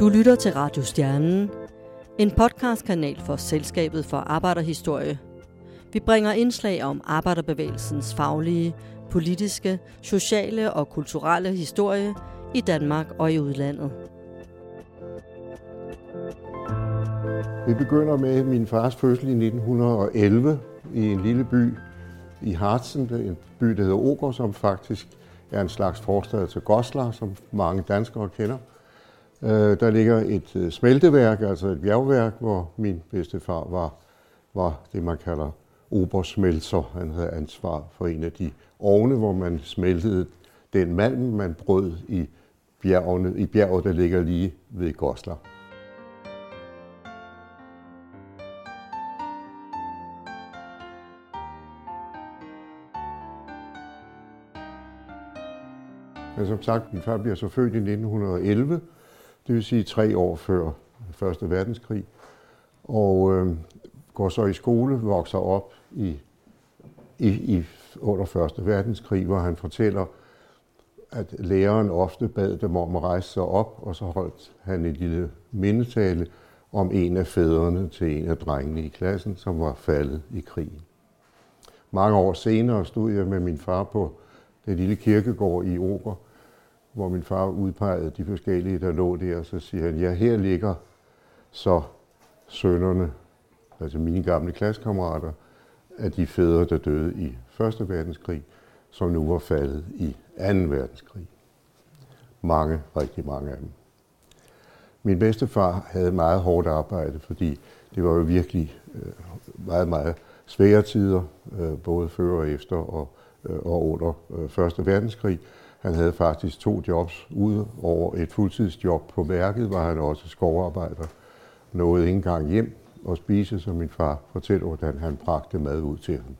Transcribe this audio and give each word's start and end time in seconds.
Du 0.00 0.08
lytter 0.08 0.34
til 0.34 0.52
Radio 0.52 0.82
Stjernen, 0.82 1.50
en 2.18 2.30
podcastkanal 2.30 3.20
for 3.26 3.36
Selskabet 3.36 4.04
for 4.04 4.16
Arbejderhistorie. 4.16 5.18
Vi 5.92 6.00
bringer 6.00 6.32
indslag 6.32 6.84
om 6.84 7.00
arbejderbevægelsens 7.04 8.14
faglige, 8.14 8.74
politiske, 9.10 9.78
sociale 10.02 10.72
og 10.72 10.88
kulturelle 10.88 11.50
historie 11.50 12.14
i 12.54 12.60
Danmark 12.60 13.06
og 13.18 13.32
i 13.32 13.38
udlandet. 13.38 13.90
Vi 17.66 17.74
begynder 17.74 18.16
med 18.16 18.44
min 18.44 18.66
fars 18.66 18.96
fødsel 18.96 19.28
i 19.28 19.46
1911 19.46 20.60
i 20.94 21.06
en 21.06 21.20
lille 21.20 21.44
by 21.44 21.74
i 22.42 22.52
Harzen, 22.52 23.00
en 23.00 23.36
by, 23.58 23.66
der 23.66 23.82
hedder 23.82 23.96
Oger, 23.96 24.32
som 24.32 24.54
faktisk 24.54 25.08
er 25.50 25.60
en 25.60 25.68
slags 25.68 26.00
forstad 26.00 26.46
til 26.46 26.60
Goslar, 26.60 27.10
som 27.10 27.36
mange 27.52 27.82
danskere 27.88 28.28
kender. 28.28 28.58
Øh, 29.42 29.80
der 29.80 29.90
ligger 29.90 30.16
et 30.16 30.56
øh, 30.56 30.70
smelteværk, 30.70 31.40
altså 31.40 31.68
et 31.68 31.80
bjergværk, 31.80 32.32
hvor 32.40 32.70
min 32.76 33.02
bedstefar 33.10 33.66
var, 33.70 33.94
var 34.54 34.80
det, 34.92 35.02
man 35.02 35.18
kalder 35.18 35.50
obersmelter. 35.90 36.90
Han 36.98 37.10
havde 37.10 37.30
ansvar 37.30 37.84
for 37.92 38.06
en 38.06 38.24
af 38.24 38.32
de 38.32 38.50
ovne, 38.78 39.16
hvor 39.16 39.32
man 39.32 39.58
smeltede 39.58 40.26
den 40.72 40.94
malm, 40.94 41.20
man 41.20 41.54
brød 41.54 41.92
i, 42.08 42.28
bjergene, 42.82 43.38
i 43.38 43.46
bjerget, 43.46 43.84
der 43.84 43.92
ligger 43.92 44.22
lige 44.22 44.54
ved 44.70 44.92
Goslar. 44.92 45.38
Men 56.36 56.46
som 56.46 56.62
sagt, 56.62 56.92
min 56.92 57.02
far 57.02 57.16
bliver 57.16 57.34
så 57.34 57.48
født 57.48 57.74
i 57.74 57.76
1911, 57.76 58.80
det 59.50 59.56
vil 59.56 59.64
sige 59.64 59.82
tre 59.82 60.18
år 60.18 60.36
før 60.36 60.70
Første 61.12 61.50
Verdenskrig, 61.50 62.04
og 62.84 63.34
øh, 63.34 63.56
går 64.14 64.28
så 64.28 64.46
i 64.46 64.52
skole, 64.52 64.96
vokser 64.96 65.38
op 65.38 65.72
i, 65.92 66.18
i, 67.18 67.28
i 67.28 67.64
under 68.00 68.24
Første 68.24 68.66
Verdenskrig, 68.66 69.26
hvor 69.26 69.38
han 69.38 69.56
fortæller, 69.56 70.06
at 71.12 71.34
læreren 71.38 71.90
ofte 71.90 72.28
bad 72.28 72.56
dem 72.56 72.76
om 72.76 72.96
at 72.96 73.02
rejse 73.02 73.28
sig 73.28 73.42
op, 73.42 73.78
og 73.82 73.96
så 73.96 74.04
holdt 74.04 74.52
han 74.62 74.86
en 74.86 74.92
lille 74.92 75.30
mindetale 75.50 76.26
om 76.72 76.90
en 76.92 77.16
af 77.16 77.26
fædrene 77.26 77.88
til 77.88 78.22
en 78.22 78.28
af 78.28 78.38
drengene 78.38 78.82
i 78.82 78.88
klassen, 78.88 79.36
som 79.36 79.60
var 79.60 79.74
faldet 79.74 80.22
i 80.34 80.40
krigen. 80.40 80.80
Mange 81.90 82.16
år 82.16 82.32
senere 82.32 82.84
stod 82.84 83.12
jeg 83.12 83.26
med 83.26 83.40
min 83.40 83.58
far 83.58 83.84
på 83.84 84.12
den 84.66 84.76
lille 84.76 84.96
kirkegård 84.96 85.64
i 85.64 85.78
Oger, 85.78 86.14
hvor 86.92 87.08
min 87.08 87.22
far 87.22 87.46
udpegede 87.46 88.12
de 88.16 88.24
forskellige, 88.24 88.78
der 88.78 88.92
lå 88.92 89.16
der, 89.16 89.38
og 89.38 89.46
så 89.46 89.58
siger 89.58 89.84
han, 89.84 89.98
ja, 89.98 90.12
her 90.12 90.36
ligger 90.36 90.74
så 91.50 91.82
sønnerne, 92.48 93.12
altså 93.80 93.98
mine 93.98 94.22
gamle 94.22 94.52
klassekammerater, 94.52 95.32
af 95.98 96.12
de 96.12 96.26
fædre, 96.26 96.64
der 96.64 96.78
døde 96.78 97.14
i 97.14 97.36
Første 97.48 97.88
Verdenskrig, 97.88 98.42
som 98.90 99.10
nu 99.10 99.32
var 99.32 99.38
faldet 99.38 99.84
i 99.94 100.16
2. 100.38 100.44
verdenskrig. 100.44 101.26
Mange, 102.42 102.80
rigtig 102.96 103.26
mange 103.26 103.50
af 103.50 103.56
dem. 103.56 103.68
Min 105.02 105.18
bedstefar 105.18 105.86
havde 105.86 106.12
meget 106.12 106.40
hårdt 106.40 106.66
arbejde, 106.66 107.18
fordi 107.18 107.60
det 107.94 108.04
var 108.04 108.10
jo 108.10 108.20
virkelig 108.20 108.80
øh, 108.94 109.12
meget, 109.66 109.88
meget 109.88 110.14
svære 110.46 110.82
tider, 110.82 111.22
øh, 111.58 111.78
både 111.78 112.08
før 112.08 112.32
og 112.32 112.50
efter 112.50 112.76
og, 112.76 113.08
øh, 113.44 113.58
og 113.58 113.88
under 113.88 114.12
øh, 114.30 114.48
Første 114.48 114.86
Verdenskrig. 114.86 115.40
Han 115.80 115.94
havde 115.94 116.12
faktisk 116.12 116.60
to 116.60 116.82
jobs. 116.88 117.28
Udover 117.30 118.14
et 118.14 118.32
fuldtidsjob 118.32 119.12
på 119.12 119.22
værket 119.22 119.70
var 119.70 119.88
han 119.88 119.98
også 119.98 120.28
skovarbejder. 120.28 121.04
Nåede 121.72 122.06
ikke 122.06 122.16
engang 122.16 122.48
hjem 122.50 122.76
og 123.04 123.16
spise, 123.16 123.60
som 123.60 123.76
min 123.76 123.88
far 123.88 124.18
fortæller, 124.32 124.66
hvordan 124.66 124.98
han 124.98 125.16
bragte 125.16 125.58
mad 125.58 125.80
ud 125.80 125.98
til 125.98 126.16
ham. 126.16 126.36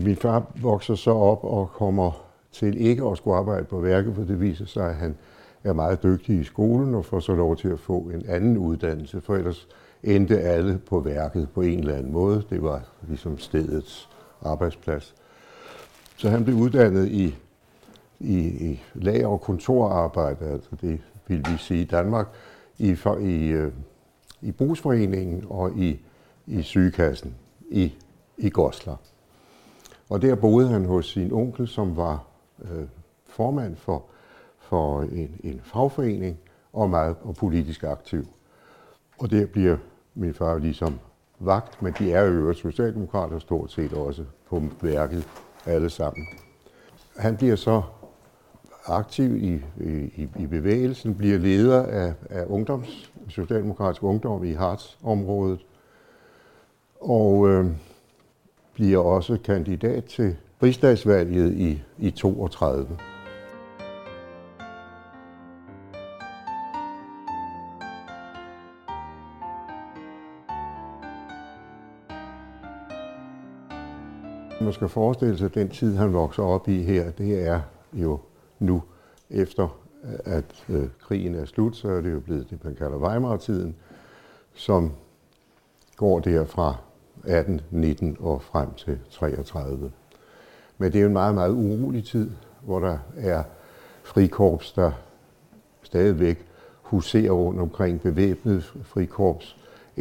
Min 0.00 0.16
far 0.16 0.52
vokser 0.62 0.94
så 0.94 1.10
op 1.10 1.44
og 1.44 1.70
kommer 1.72 2.24
til 2.52 2.80
ikke 2.80 3.04
at 3.04 3.16
skulle 3.16 3.36
arbejde 3.36 3.64
på 3.64 3.80
værket, 3.80 4.14
for 4.14 4.22
det 4.22 4.40
viser 4.40 4.66
sig, 4.66 4.88
at 4.88 4.94
han 4.94 5.16
er 5.64 5.72
meget 5.72 6.02
dygtig 6.02 6.40
i 6.40 6.44
skolen 6.44 6.94
og 6.94 7.04
får 7.04 7.20
så 7.20 7.34
lov 7.34 7.56
til 7.56 7.68
at 7.68 7.80
få 7.80 7.98
en 7.98 8.24
anden 8.28 8.58
uddannelse, 8.58 9.20
for 9.20 9.36
ellers 9.36 9.68
endte 10.02 10.40
alle 10.40 10.78
på 10.78 11.00
værket 11.00 11.48
på 11.54 11.60
en 11.60 11.78
eller 11.78 11.94
anden 11.94 12.12
måde. 12.12 12.42
Det 12.50 12.62
var 12.62 12.82
ligesom 13.08 13.38
stedets 13.38 14.08
arbejdsplads. 14.42 15.14
Så 16.16 16.30
han 16.30 16.44
blev 16.44 16.56
uddannet 16.56 17.08
i, 17.08 17.34
i, 18.20 18.38
i 18.70 18.82
lager- 18.94 19.26
og 19.26 19.40
kontorarbejde, 19.40 20.44
altså 20.44 20.70
det 20.80 21.00
vil 21.26 21.38
vi 21.38 21.56
sige 21.58 21.82
i 21.82 21.84
Danmark, 21.84 22.26
i, 22.78 22.96
i, 23.20 23.48
øh, 23.48 23.72
i 24.42 24.52
brugsforeningen 24.52 25.44
og 25.50 25.78
i, 25.78 26.00
i 26.46 26.62
sygekassen 26.62 27.34
i, 27.70 27.92
i 28.38 28.50
Goslar. 28.50 28.98
Og 30.08 30.22
der 30.22 30.34
boede 30.34 30.68
han 30.68 30.84
hos 30.84 31.06
sin 31.06 31.32
onkel, 31.32 31.68
som 31.68 31.96
var 31.96 32.24
øh, 32.62 32.84
formand 33.26 33.76
for, 33.76 34.04
for 34.58 35.02
en, 35.02 35.40
en 35.44 35.60
fagforening 35.64 36.38
og 36.72 36.90
meget 36.90 37.16
og 37.22 37.34
politisk 37.34 37.84
aktiv. 37.84 38.26
Og 39.18 39.30
der 39.30 39.46
bliver 39.46 39.76
min 40.14 40.34
far 40.34 40.58
ligesom 40.58 40.98
vagt, 41.38 41.82
men 41.82 41.94
de 41.98 42.12
er 42.12 42.22
jo 42.22 42.32
øvrigt 42.32 42.58
socialdemokrater 42.58 43.38
stort 43.38 43.72
set 43.72 43.92
også 43.92 44.24
på 44.48 44.62
værket 44.82 45.28
alle 45.66 45.90
sammen. 45.90 46.26
Han 47.16 47.36
bliver 47.36 47.56
så 47.56 47.82
aktiv 48.86 49.36
i, 49.36 49.62
i, 50.16 50.28
i 50.38 50.46
bevægelsen, 50.46 51.14
bliver 51.14 51.38
leder 51.38 51.82
af, 51.82 52.14
af 52.30 52.44
ungdoms, 52.46 53.12
Socialdemokratisk 53.28 54.02
Ungdom 54.02 54.44
i 54.44 54.52
Harts-området, 54.52 55.66
og 57.00 57.48
øh, 57.48 57.66
bliver 58.74 58.98
også 58.98 59.38
kandidat 59.44 60.04
til 60.04 60.36
rigsdagsvalget 60.62 61.52
i, 61.52 61.82
i 61.98 62.10
32. 62.10 62.98
Man 74.62 74.72
skal 74.72 74.88
forestille 74.88 75.38
sig, 75.38 75.44
at 75.44 75.54
den 75.54 75.68
tid, 75.68 75.96
han 75.96 76.12
vokser 76.12 76.42
op 76.42 76.68
i 76.68 76.82
her, 76.82 77.10
det 77.10 77.46
er 77.48 77.60
jo 77.92 78.18
nu 78.58 78.82
efter, 79.30 79.78
øh, 80.04 80.18
at 80.24 80.64
øh, 80.68 80.88
krigen 81.00 81.34
er 81.34 81.44
slut, 81.44 81.76
så 81.76 81.88
er 81.88 82.00
det 82.00 82.12
jo 82.12 82.20
blevet 82.20 82.50
det, 82.50 82.64
man 82.64 82.74
kalder 82.74 82.96
Weimar-tiden, 82.96 83.74
som 84.54 84.92
går 85.96 86.20
der 86.20 86.44
fra 86.44 86.76
1819 87.16 88.16
og 88.20 88.42
frem 88.42 88.74
til 88.74 88.98
33. 89.10 89.92
Men 90.78 90.92
det 90.92 90.98
er 90.98 91.02
jo 91.02 91.06
en 91.06 91.12
meget, 91.12 91.34
meget 91.34 91.52
urolig 91.52 92.04
tid, 92.04 92.30
hvor 92.60 92.80
der 92.80 92.98
er 93.16 93.42
frikorps, 94.02 94.72
der 94.72 94.92
stadigvæk 95.82 96.46
huserer 96.82 97.32
rundt 97.32 97.60
omkring 97.60 98.00
bevæbnet 98.00 98.72
frikorps. 98.82 99.56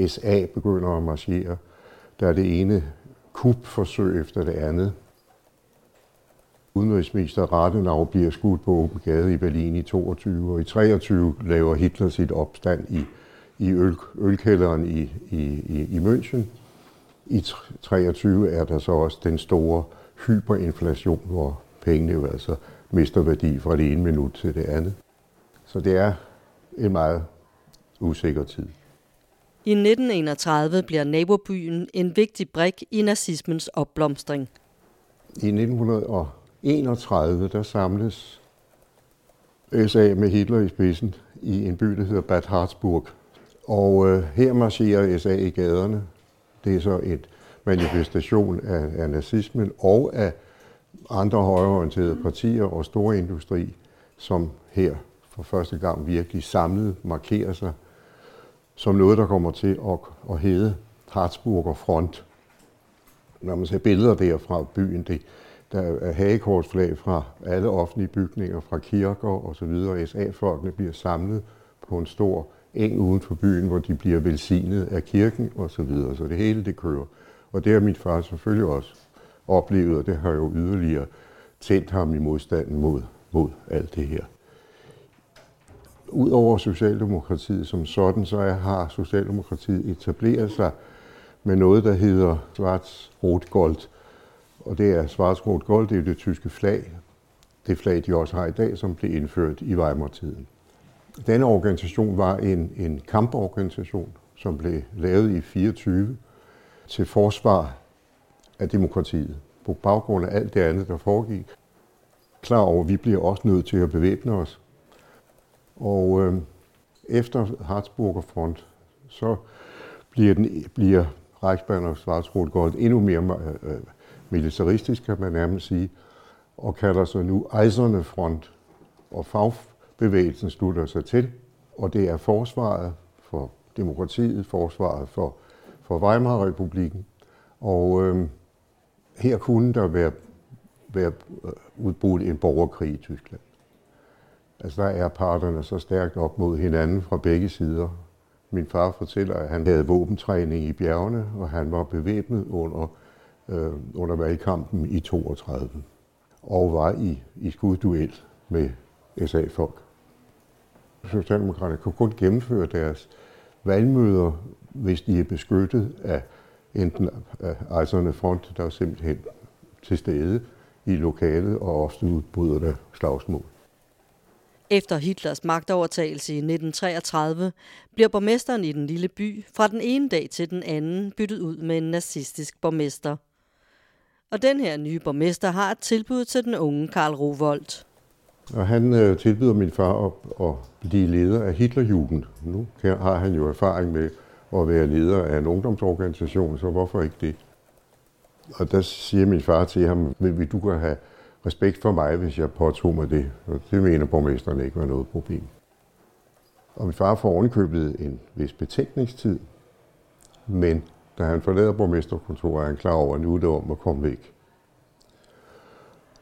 SA 0.07 0.45
begynder 0.53 0.89
at 0.97 1.03
marchere. 1.03 1.57
Der 2.19 2.27
er 2.27 2.33
det 2.33 2.61
ene 2.61 2.83
kupforsøg 3.41 4.21
efter 4.21 4.43
det 4.43 4.53
andet. 4.53 4.93
Udenrigsminister 6.73 7.53
Rathenau 7.53 8.03
bliver 8.03 8.31
skudt 8.31 8.63
på 8.63 8.71
åben 8.71 9.01
gade 9.05 9.33
i 9.33 9.37
Berlin 9.37 9.75
i 9.75 9.81
22, 9.81 10.53
og 10.53 10.61
i 10.61 10.63
23 10.63 11.35
laver 11.45 11.75
Hitler 11.75 12.09
sit 12.09 12.31
opstand 12.31 12.85
i, 12.89 13.05
i 13.59 13.71
øl, 13.71 13.95
ølkælderen 14.17 14.85
i, 14.85 15.01
i, 15.29 15.43
i, 15.65 15.87
i 15.91 15.99
München. 15.99 16.39
I 17.25 17.45
23 17.81 18.51
er 18.51 18.65
der 18.65 18.79
så 18.79 18.91
også 18.91 19.17
den 19.23 19.37
store 19.37 19.83
hyperinflation, 20.27 21.21
hvor 21.25 21.61
pengene 21.81 22.11
jo 22.11 22.25
altså 22.25 22.55
mister 22.91 23.21
værdi 23.21 23.59
fra 23.59 23.75
det 23.75 23.91
ene 23.91 24.03
minut 24.03 24.33
til 24.33 24.55
det 24.55 24.65
andet. 24.65 24.93
Så 25.65 25.79
det 25.79 25.97
er 25.97 26.13
en 26.77 26.91
meget 26.91 27.23
usikker 27.99 28.43
tid. 28.43 28.67
I 29.65 29.71
1931 29.71 30.83
bliver 30.83 31.03
nabobyen 31.03 31.87
en 31.93 32.15
vigtig 32.15 32.49
brik 32.49 32.83
i 32.91 33.01
nazismens 33.01 33.67
opblomstring. 33.67 34.49
I 35.35 35.47
1931 35.47 37.47
der 37.47 37.63
samles 37.63 38.41
SA 39.87 40.13
med 40.17 40.29
Hitler 40.29 40.59
i 40.59 40.67
spidsen 40.67 41.15
i 41.41 41.65
en 41.65 41.77
by, 41.77 41.85
der 41.85 42.03
hedder 42.03 42.21
Bad 42.21 42.47
Harzburg. 42.47 43.07
Og 43.67 44.07
øh, 44.07 44.23
her 44.23 44.53
marcherer 44.53 45.17
SA 45.17 45.35
i 45.35 45.49
gaderne. 45.49 46.03
Det 46.63 46.75
er 46.75 46.79
så 46.79 46.99
et 47.03 47.29
manifestation 47.65 48.59
af, 48.59 48.89
af 48.97 49.09
nazismen 49.09 49.71
og 49.79 50.15
af 50.15 50.33
andre 51.09 51.43
højreorienterede 51.43 52.17
partier 52.23 52.63
og 52.63 52.85
store 52.85 53.17
industri, 53.17 53.75
som 54.17 54.51
her 54.69 54.95
for 55.29 55.43
første 55.43 55.77
gang 55.77 56.07
virkelig 56.07 56.43
samlet 56.43 56.95
markerer 57.03 57.53
sig 57.53 57.71
som 58.75 58.95
noget, 58.95 59.17
der 59.17 59.25
kommer 59.25 59.51
til 59.51 59.79
at, 59.87 59.99
at 60.31 60.39
hedde 60.39 60.75
Hartsburger 61.11 61.73
Front. 61.73 62.25
Når 63.41 63.55
man 63.55 63.65
ser 63.65 63.77
billeder 63.77 64.15
der 64.15 64.37
fra 64.37 64.65
byen, 64.75 65.03
det, 65.03 65.21
Der 65.71 65.81
er 65.81 66.11
hagekorsflag 66.11 66.97
fra 66.97 67.23
alle 67.45 67.69
offentlige 67.69 68.07
bygninger, 68.07 68.59
fra 68.59 68.77
kirker 68.77 69.45
og 69.47 69.55
så 69.55 69.65
videre. 69.65 70.07
SA-folkene 70.07 70.71
bliver 70.71 70.91
samlet 70.91 71.43
på 71.89 71.97
en 71.97 72.05
stor 72.05 72.47
eng 72.73 72.99
uden 72.99 73.21
for 73.21 73.35
byen, 73.35 73.67
hvor 73.67 73.79
de 73.79 73.95
bliver 73.95 74.19
velsignet 74.19 74.85
af 74.85 75.03
kirken 75.03 75.51
og 75.55 75.71
så 75.71 75.83
videre. 75.83 76.15
Så 76.15 76.23
det 76.23 76.37
hele 76.37 76.65
det 76.65 76.75
kører. 76.75 77.05
Og 77.51 77.65
det 77.65 77.73
har 77.73 77.79
min 77.79 77.95
far 77.95 78.21
selvfølgelig 78.21 78.65
også 78.65 78.95
oplevet, 79.47 79.97
og 79.97 80.05
det 80.05 80.17
har 80.17 80.31
jo 80.31 80.51
yderligere 80.55 81.05
tændt 81.59 81.91
ham 81.91 82.13
i 82.15 82.17
modstanden 82.17 82.81
mod, 82.81 83.01
mod 83.31 83.49
alt 83.67 83.95
det 83.95 84.07
her. 84.07 84.23
Udover 86.11 86.57
Socialdemokratiet 86.57 87.67
som 87.67 87.85
sådan, 87.85 88.25
så 88.25 88.39
har 88.39 88.87
Socialdemokratiet 88.87 89.89
etableret 89.89 90.51
sig 90.51 90.71
med 91.43 91.55
noget, 91.55 91.83
der 91.83 91.93
hedder 91.93 92.37
Schwarz-Rot-Gold. 92.53 93.87
Og 94.65 94.77
det 94.77 94.91
er 94.91 95.07
Schwarz-Rot-Gold, 95.07 95.87
det 95.87 95.97
er 95.97 96.01
det 96.01 96.17
tyske 96.17 96.49
flag. 96.49 96.91
Det 97.67 97.77
flag, 97.77 98.03
de 98.05 98.15
også 98.15 98.35
har 98.35 98.45
i 98.45 98.51
dag, 98.51 98.77
som 98.77 98.95
blev 98.95 99.15
indført 99.15 99.61
i 99.61 99.75
Weimar-tiden. 99.75 100.47
Denne 101.27 101.45
organisation 101.45 102.17
var 102.17 102.37
en, 102.37 102.71
en 102.77 103.01
kamporganisation, 103.07 104.09
som 104.35 104.57
blev 104.57 104.81
lavet 104.97 105.31
i 105.31 105.41
24 105.41 106.17
til 106.87 107.05
forsvar 107.05 107.77
af 108.59 108.69
demokratiet. 108.69 109.35
På 109.65 109.73
baggrund 109.73 110.25
af 110.25 110.35
alt 110.35 110.53
det 110.53 110.61
andet, 110.61 110.87
der 110.87 110.97
foregik, 110.97 111.45
klar 112.41 112.59
over, 112.59 112.83
at 112.83 112.89
vi 112.89 112.97
bliver 112.97 113.21
også 113.21 113.41
nødt 113.45 113.65
til 113.65 113.77
at 113.77 113.91
bevæbne 113.91 114.31
os. 114.31 114.60
Og 115.81 116.21
øh, 116.21 116.33
efter 117.09 117.63
Harzburger 117.63 118.21
Front, 118.21 118.67
så 119.07 119.35
bliver, 120.09 120.33
den, 120.33 120.65
bliver 120.75 121.05
Reichsbahn 121.43 121.85
og 121.85 121.97
Schwarzrot-Gold 121.97 122.75
endnu 122.77 122.99
mere 122.99 123.39
øh, 123.63 123.73
øh 123.73 123.81
militaristisk, 124.29 125.03
kan 125.03 125.17
man 125.19 125.31
nærmest 125.31 125.67
sige, 125.67 125.89
og 126.57 126.75
kalder 126.75 127.05
sig 127.05 127.25
nu 127.25 127.47
Eiserne 127.63 128.03
Front. 128.03 128.53
Og 129.11 129.25
fagbevægelsen 129.25 130.49
slutter 130.49 130.85
sig 130.85 131.05
til, 131.05 131.31
og 131.77 131.93
det 131.93 132.09
er 132.09 132.17
forsvaret 132.17 132.93
for 133.19 133.51
demokratiet, 133.77 134.45
forsvaret 134.45 135.09
for, 135.09 135.35
for 135.81 135.99
Weimar-republiken. 135.99 137.05
Og 137.61 138.03
øh, 138.03 138.27
her 139.17 139.37
kunne 139.37 139.73
der 139.73 139.87
være, 139.87 140.11
være 140.93 141.11
øh, 141.43 141.51
udbrudt 141.77 142.21
en 142.21 142.37
borgerkrig 142.37 142.93
i 142.93 142.97
Tyskland. 142.97 143.41
Altså 144.63 144.81
der 144.81 144.87
er 144.87 145.07
parterne 145.07 145.63
så 145.63 145.77
stærkt 145.77 146.17
op 146.17 146.39
mod 146.39 146.57
hinanden 146.57 147.01
fra 147.01 147.17
begge 147.17 147.49
sider. 147.49 147.89
Min 148.51 148.65
far 148.65 148.91
fortæller, 148.91 149.35
at 149.35 149.49
han 149.49 149.67
havde 149.67 149.87
våbentræning 149.87 150.63
i 150.63 150.73
bjergene, 150.73 151.25
og 151.37 151.49
han 151.49 151.71
var 151.71 151.83
bevæbnet 151.83 152.45
under, 152.49 152.87
øh, 153.49 153.71
under 153.95 154.15
valgkampen 154.15 154.85
i 154.85 154.99
32 154.99 155.69
og 156.43 156.73
var 156.73 156.91
i, 156.91 157.23
i 157.35 157.51
skudduel 157.51 158.15
med 158.49 158.69
SA-folk. 159.25 159.81
Socialdemokraterne 161.05 161.77
kunne 161.77 161.93
kun 161.93 162.13
gennemføre 162.17 162.65
deres 162.65 163.09
valgmøder, 163.63 164.31
hvis 164.69 165.01
de 165.01 165.19
er 165.19 165.23
beskyttet 165.23 165.95
af 166.03 166.23
enten 166.75 167.09
ejserne 167.69 168.13
front, 168.13 168.53
der 168.57 168.65
er 168.65 168.69
simpelthen 168.69 169.17
til 169.83 169.97
stede 169.97 170.41
i 170.85 170.95
lokalet, 170.95 171.59
og 171.59 171.83
ofte 171.83 172.05
udbryder 172.05 172.59
der 172.59 172.73
slagsmål. 172.93 173.43
Efter 174.73 174.97
Hitlers 174.97 175.43
magtovertagelse 175.43 176.33
i 176.33 176.37
1933 176.37 177.51
bliver 177.95 178.07
borgmesteren 178.07 178.63
i 178.63 178.71
den 178.71 178.87
lille 178.87 179.07
by 179.07 179.45
fra 179.55 179.67
den 179.67 179.81
ene 179.81 180.09
dag 180.09 180.27
til 180.31 180.49
den 180.49 180.63
anden 180.63 181.13
byttet 181.17 181.39
ud 181.39 181.57
med 181.57 181.77
en 181.77 181.91
nazistisk 181.91 182.61
borgmester. 182.61 183.15
Og 184.31 184.41
den 184.41 184.59
her 184.59 184.77
nye 184.77 184.99
borgmester 184.99 185.51
har 185.51 185.71
et 185.71 185.77
tilbud 185.77 186.25
til 186.25 186.43
den 186.43 186.55
unge 186.55 186.87
Karl 186.87 187.13
Rovold. 187.13 187.85
Og 188.53 188.67
han 188.67 188.93
øh, 188.93 189.17
tilbyder 189.17 189.53
min 189.53 189.71
far 189.71 190.05
at, 190.05 190.11
at 190.47 190.55
blive 190.89 191.07
leder 191.07 191.43
af 191.43 191.53
Hitlerjugend. 191.53 192.23
Nu 192.43 192.67
har 192.83 193.15
han 193.15 193.33
jo 193.33 193.49
erfaring 193.49 193.91
med 193.91 194.09
at 194.53 194.67
være 194.67 194.87
leder 194.87 195.23
af 195.23 195.37
en 195.37 195.47
ungdomsorganisation, 195.47 196.57
så 196.59 196.69
hvorfor 196.69 197.01
ikke 197.01 197.15
det? 197.21 197.35
Og 198.55 198.71
der 198.71 198.81
siger 198.81 199.25
min 199.25 199.41
far 199.41 199.65
til 199.65 199.87
ham, 199.87 200.15
vil 200.19 200.51
du 200.51 200.59
kan 200.59 200.79
have 200.79 200.97
respekt 201.45 201.81
for 201.81 201.91
mig, 201.91 202.15
hvis 202.15 202.39
jeg 202.39 202.51
påtog 202.51 202.95
mig 202.95 203.09
det. 203.09 203.31
Og 203.47 203.61
det 203.71 203.83
mener 203.83 204.05
borgmesteren 204.05 204.59
ikke 204.59 204.79
var 204.79 204.85
noget 204.85 205.07
problem. 205.07 205.43
Og 206.75 206.85
min 206.85 206.93
far 206.93 207.15
får 207.15 207.29
ovenikøbet 207.29 207.95
en 207.99 208.19
vis 208.35 208.53
betænkningstid, 208.53 209.39
men 210.47 210.83
da 211.17 211.23
han 211.23 211.41
forlader 211.41 211.71
borgmesterkontoret, 211.71 212.63
er 212.63 212.67
han 212.67 212.77
klar 212.77 212.91
over, 212.91 213.15
at 213.15 213.21
nu 213.21 213.35
er 213.35 213.39
det 213.39 213.49
om 213.49 213.71
at 213.71 213.79
komme 213.79 214.03
væk. 214.03 214.33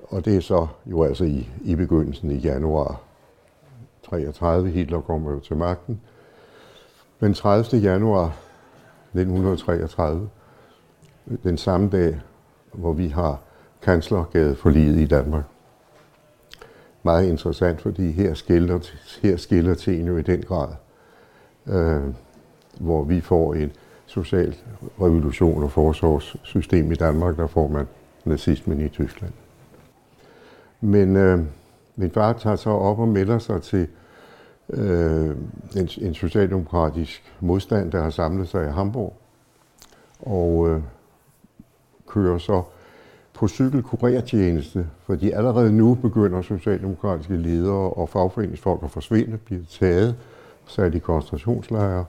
Og 0.10 0.26
det 0.26 0.38
er 0.38 0.42
så 0.42 0.68
jo 0.86 1.04
altså 1.04 1.24
i, 1.24 1.50
i 1.62 1.76
begyndelsen 1.76 2.32
i 2.32 2.38
januar 2.38 3.02
33. 4.04 4.70
Hitler 4.70 5.02
kommer 5.02 5.32
jo 5.32 5.40
til 5.40 5.58
magten. 5.58 6.02
Men 7.20 7.34
30. 7.34 7.82
januar 7.82 8.26
1933, 9.14 10.30
den 11.44 11.58
samme 11.58 11.90
dag, 11.90 12.22
hvor 12.74 12.94
vi 12.94 13.08
har 13.08 13.40
kanslergade 13.82 14.56
for 14.56 14.70
livet 14.70 14.98
i 14.98 15.06
Danmark. 15.06 15.44
Meget 17.04 17.30
interessant, 17.30 17.82
fordi 17.82 18.12
her 18.12 18.34
skiller, 18.34 18.80
her 19.22 19.38
skiller 19.38 19.74
tingene 19.74 20.08
jo 20.08 20.18
i 20.18 20.22
den 20.22 20.42
grad, 20.42 20.70
øh, 21.68 22.14
hvor 22.80 23.04
vi 23.04 23.22
får 23.22 23.54
en 23.54 23.72
social 24.06 24.56
revolution 25.02 25.64
og 25.64 25.72
forsorgssystem 25.72 26.92
i 26.92 26.96
Danmark, 26.96 27.38
der 27.38 27.48
får 27.48 27.68
man 27.68 27.88
nazismen 28.26 28.82
i 28.82 28.90
Tyskland. 28.90 29.34
Men 30.82 31.16
øh, 31.16 31.40
min 31.96 32.12
far 32.12 32.34
tager 32.34 32.56
så 32.56 32.70
op 32.70 33.00
og 33.00 33.08
melder 33.08 33.40
sig 33.40 33.62
til 33.62 33.88
øh, 34.70 35.36
en, 35.76 35.90
en 36.02 36.14
socialdemokratisk 36.14 37.34
modstand, 37.40 37.92
der 37.92 38.04
har 38.04 38.10
samlet 38.10 38.48
sig 38.48 38.66
i 38.66 38.72
Hamburg, 38.72 39.14
og 40.20 40.70
øh, 40.70 40.82
kører 42.08 42.38
så 42.38 42.64
på 43.40 43.48
cykelkurertjeneste, 43.48 44.88
fordi 45.04 45.32
allerede 45.32 45.72
nu 45.72 45.96
begynder 45.96 46.42
socialdemokratiske 46.42 47.36
ledere 47.36 47.94
og 47.94 48.10
fagforeningsfolk 48.10 48.84
at 48.84 48.92
forsvinde, 48.92 49.38
bliver 49.38 49.62
taget, 49.70 50.16
sat 50.66 50.96
i 50.96 51.00
koncentrationslejre. 51.00 52.06